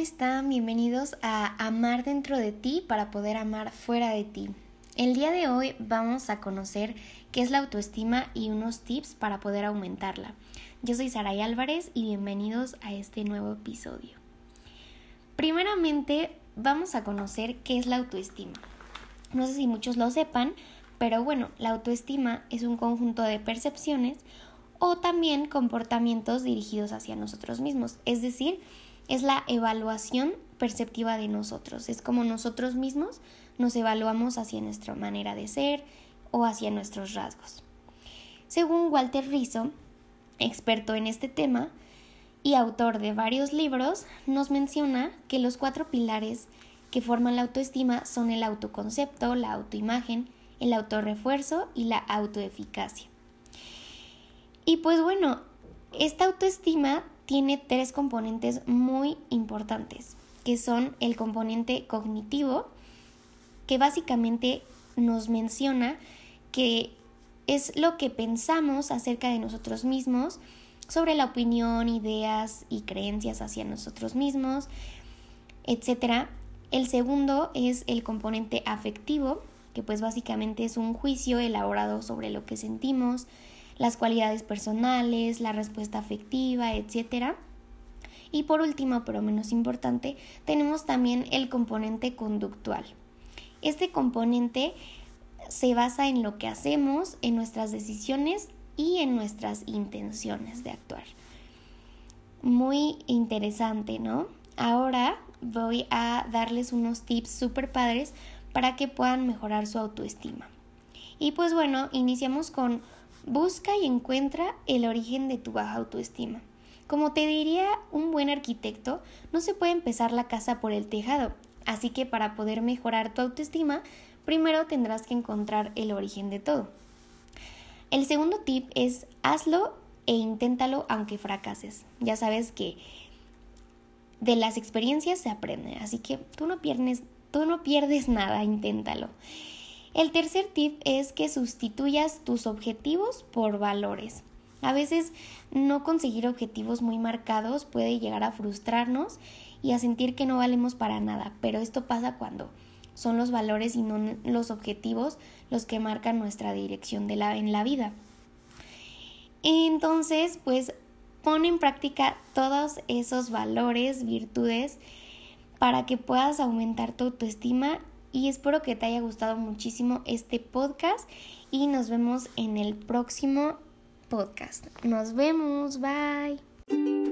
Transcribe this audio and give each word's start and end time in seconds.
están? 0.00 0.48
Bienvenidos 0.48 1.16
a 1.22 1.54
Amar 1.64 2.02
dentro 2.02 2.36
de 2.36 2.50
ti 2.50 2.82
para 2.88 3.12
poder 3.12 3.36
amar 3.36 3.70
fuera 3.70 4.10
de 4.10 4.24
ti. 4.24 4.50
El 4.96 5.14
día 5.14 5.30
de 5.30 5.46
hoy 5.46 5.76
vamos 5.78 6.30
a 6.30 6.40
conocer 6.40 6.96
qué 7.30 7.40
es 7.40 7.52
la 7.52 7.58
autoestima 7.58 8.26
y 8.34 8.50
unos 8.50 8.80
tips 8.80 9.14
para 9.14 9.38
poder 9.38 9.66
aumentarla. 9.66 10.34
Yo 10.82 10.96
soy 10.96 11.10
Saray 11.10 11.42
Álvarez 11.42 11.92
y 11.94 12.02
bienvenidos 12.02 12.74
a 12.82 12.92
este 12.92 13.22
nuevo 13.22 13.52
episodio. 13.52 14.18
Primeramente 15.36 16.32
vamos 16.56 16.96
a 16.96 17.04
conocer 17.04 17.58
qué 17.58 17.78
es 17.78 17.86
la 17.86 17.98
autoestima. 17.98 18.54
No 19.32 19.46
sé 19.46 19.54
si 19.54 19.68
muchos 19.68 19.96
lo 19.96 20.10
sepan, 20.10 20.54
pero 20.98 21.22
bueno, 21.22 21.50
la 21.58 21.70
autoestima 21.70 22.42
es 22.50 22.64
un 22.64 22.76
conjunto 22.76 23.22
de 23.22 23.38
percepciones 23.38 24.18
o 24.80 24.98
también 24.98 25.46
comportamientos 25.46 26.42
dirigidos 26.42 26.90
hacia 26.90 27.14
nosotros 27.14 27.60
mismos, 27.60 27.98
es 28.06 28.22
decir, 28.22 28.60
es 29.10 29.22
la 29.22 29.44
evaluación 29.48 30.34
perceptiva 30.56 31.18
de 31.18 31.28
nosotros, 31.28 31.88
es 31.88 32.00
como 32.00 32.24
nosotros 32.24 32.76
mismos 32.76 33.20
nos 33.58 33.76
evaluamos 33.76 34.38
hacia 34.38 34.60
nuestra 34.60 34.94
manera 34.94 35.34
de 35.34 35.48
ser 35.48 35.84
o 36.30 36.44
hacia 36.44 36.70
nuestros 36.70 37.14
rasgos. 37.14 37.62
Según 38.48 38.92
Walter 38.92 39.28
Rizzo, 39.28 39.70
experto 40.38 40.94
en 40.94 41.06
este 41.06 41.28
tema 41.28 41.68
y 42.42 42.54
autor 42.54 43.00
de 43.00 43.12
varios 43.12 43.52
libros, 43.52 44.06
nos 44.26 44.50
menciona 44.50 45.10
que 45.28 45.38
los 45.38 45.56
cuatro 45.56 45.90
pilares 45.90 46.46
que 46.90 47.02
forman 47.02 47.36
la 47.36 47.42
autoestima 47.42 48.06
son 48.06 48.30
el 48.30 48.42
autoconcepto, 48.42 49.34
la 49.34 49.52
autoimagen, 49.52 50.28
el 50.60 50.72
autorrefuerzo 50.72 51.68
y 51.74 51.84
la 51.84 51.98
autoeficacia. 51.98 53.08
Y 54.64 54.78
pues 54.78 55.02
bueno, 55.02 55.40
esta 55.98 56.26
autoestima 56.26 57.02
tiene 57.30 57.58
tres 57.58 57.92
componentes 57.92 58.60
muy 58.66 59.16
importantes, 59.28 60.16
que 60.42 60.56
son 60.56 60.96
el 60.98 61.14
componente 61.14 61.86
cognitivo, 61.86 62.66
que 63.68 63.78
básicamente 63.78 64.62
nos 64.96 65.28
menciona 65.28 65.96
que 66.50 66.90
es 67.46 67.70
lo 67.76 67.98
que 67.98 68.10
pensamos 68.10 68.90
acerca 68.90 69.28
de 69.28 69.38
nosotros 69.38 69.84
mismos, 69.84 70.40
sobre 70.88 71.14
la 71.14 71.26
opinión, 71.26 71.88
ideas 71.88 72.66
y 72.68 72.80
creencias 72.80 73.42
hacia 73.42 73.64
nosotros 73.64 74.16
mismos, 74.16 74.66
etc. 75.62 76.26
El 76.72 76.88
segundo 76.88 77.52
es 77.54 77.84
el 77.86 78.02
componente 78.02 78.64
afectivo, 78.66 79.40
que 79.72 79.84
pues 79.84 80.00
básicamente 80.00 80.64
es 80.64 80.76
un 80.76 80.94
juicio 80.94 81.38
elaborado 81.38 82.02
sobre 82.02 82.30
lo 82.30 82.44
que 82.44 82.56
sentimos, 82.56 83.28
las 83.80 83.96
cualidades 83.96 84.42
personales, 84.42 85.40
la 85.40 85.52
respuesta 85.52 85.98
afectiva, 85.98 86.74
etc. 86.74 87.34
Y 88.30 88.42
por 88.42 88.60
último, 88.60 89.06
pero 89.06 89.22
menos 89.22 89.52
importante, 89.52 90.18
tenemos 90.44 90.84
también 90.84 91.24
el 91.30 91.48
componente 91.48 92.14
conductual. 92.14 92.84
Este 93.62 93.90
componente 93.90 94.74
se 95.48 95.74
basa 95.74 96.08
en 96.08 96.22
lo 96.22 96.36
que 96.36 96.46
hacemos, 96.46 97.16
en 97.22 97.36
nuestras 97.36 97.72
decisiones 97.72 98.50
y 98.76 98.98
en 98.98 99.16
nuestras 99.16 99.62
intenciones 99.64 100.62
de 100.62 100.72
actuar. 100.72 101.04
Muy 102.42 102.98
interesante, 103.06 103.98
¿no? 103.98 104.26
Ahora 104.58 105.18
voy 105.40 105.86
a 105.88 106.26
darles 106.30 106.74
unos 106.74 107.00
tips 107.00 107.30
súper 107.30 107.72
padres 107.72 108.12
para 108.52 108.76
que 108.76 108.88
puedan 108.88 109.26
mejorar 109.26 109.66
su 109.66 109.78
autoestima. 109.78 110.48
Y 111.18 111.32
pues 111.32 111.54
bueno, 111.54 111.88
iniciamos 111.92 112.50
con 112.50 112.82
busca 113.26 113.76
y 113.76 113.86
encuentra 113.86 114.54
el 114.66 114.86
origen 114.86 115.28
de 115.28 115.38
tu 115.38 115.52
baja 115.52 115.74
autoestima. 115.74 116.40
Como 116.86 117.12
te 117.12 117.26
diría 117.26 117.68
un 117.92 118.10
buen 118.10 118.30
arquitecto, 118.30 119.00
no 119.32 119.40
se 119.40 119.54
puede 119.54 119.72
empezar 119.72 120.12
la 120.12 120.26
casa 120.26 120.60
por 120.60 120.72
el 120.72 120.86
tejado, 120.86 121.32
así 121.64 121.90
que 121.90 122.06
para 122.06 122.34
poder 122.34 122.62
mejorar 122.62 123.14
tu 123.14 123.22
autoestima, 123.22 123.82
primero 124.24 124.66
tendrás 124.66 125.02
que 125.02 125.14
encontrar 125.14 125.72
el 125.76 125.92
origen 125.92 126.30
de 126.30 126.40
todo. 126.40 126.68
El 127.90 128.06
segundo 128.06 128.38
tip 128.40 128.70
es 128.74 129.06
hazlo 129.22 129.74
e 130.06 130.14
inténtalo 130.14 130.86
aunque 130.88 131.18
fracases. 131.18 131.84
Ya 132.00 132.16
sabes 132.16 132.52
que 132.52 132.76
de 134.20 134.36
las 134.36 134.56
experiencias 134.56 135.18
se 135.18 135.30
aprende, 135.30 135.76
así 135.80 135.98
que 135.98 136.16
tú 136.16 136.46
no 136.46 136.60
pierdes, 136.60 137.02
tú 137.30 137.46
no 137.46 137.62
pierdes 137.62 138.08
nada, 138.08 138.44
inténtalo. 138.44 139.08
El 139.94 140.12
tercer 140.12 140.46
tip 140.52 140.80
es 140.84 141.12
que 141.12 141.28
sustituyas 141.28 142.20
tus 142.24 142.46
objetivos 142.46 143.24
por 143.32 143.58
valores. 143.58 144.22
A 144.62 144.72
veces 144.72 145.12
no 145.50 145.82
conseguir 145.84 146.28
objetivos 146.28 146.82
muy 146.82 146.98
marcados 146.98 147.64
puede 147.64 147.98
llegar 147.98 148.22
a 148.22 148.32
frustrarnos 148.32 149.18
y 149.62 149.72
a 149.72 149.78
sentir 149.78 150.14
que 150.14 150.26
no 150.26 150.36
valemos 150.36 150.74
para 150.74 151.00
nada, 151.00 151.32
pero 151.40 151.58
esto 151.58 151.86
pasa 151.86 152.16
cuando 152.18 152.50
son 152.94 153.16
los 153.16 153.30
valores 153.30 153.76
y 153.76 153.82
no 153.82 154.16
los 154.24 154.50
objetivos 154.50 155.18
los 155.50 155.64
que 155.64 155.80
marcan 155.80 156.18
nuestra 156.18 156.52
dirección 156.52 157.10
en 157.10 157.52
la 157.52 157.64
vida. 157.64 157.92
Entonces, 159.42 160.38
pues 160.44 160.74
pon 161.22 161.44
en 161.44 161.58
práctica 161.58 162.16
todos 162.34 162.80
esos 162.88 163.30
valores, 163.30 164.04
virtudes, 164.04 164.78
para 165.58 165.86
que 165.86 165.96
puedas 165.96 166.40
aumentar 166.40 166.92
tu 166.92 167.04
autoestima 167.04 167.80
y 168.12 168.28
espero 168.28 168.62
que 168.62 168.76
te 168.76 168.86
haya 168.86 169.00
gustado 169.00 169.36
muchísimo 169.36 170.02
este 170.06 170.40
podcast 170.40 171.08
y 171.50 171.66
nos 171.66 171.90
vemos 171.90 172.28
en 172.36 172.56
el 172.56 172.74
próximo 172.74 173.56
podcast. 174.08 174.66
Nos 174.84 175.14
vemos, 175.14 175.80
bye. 175.80 177.09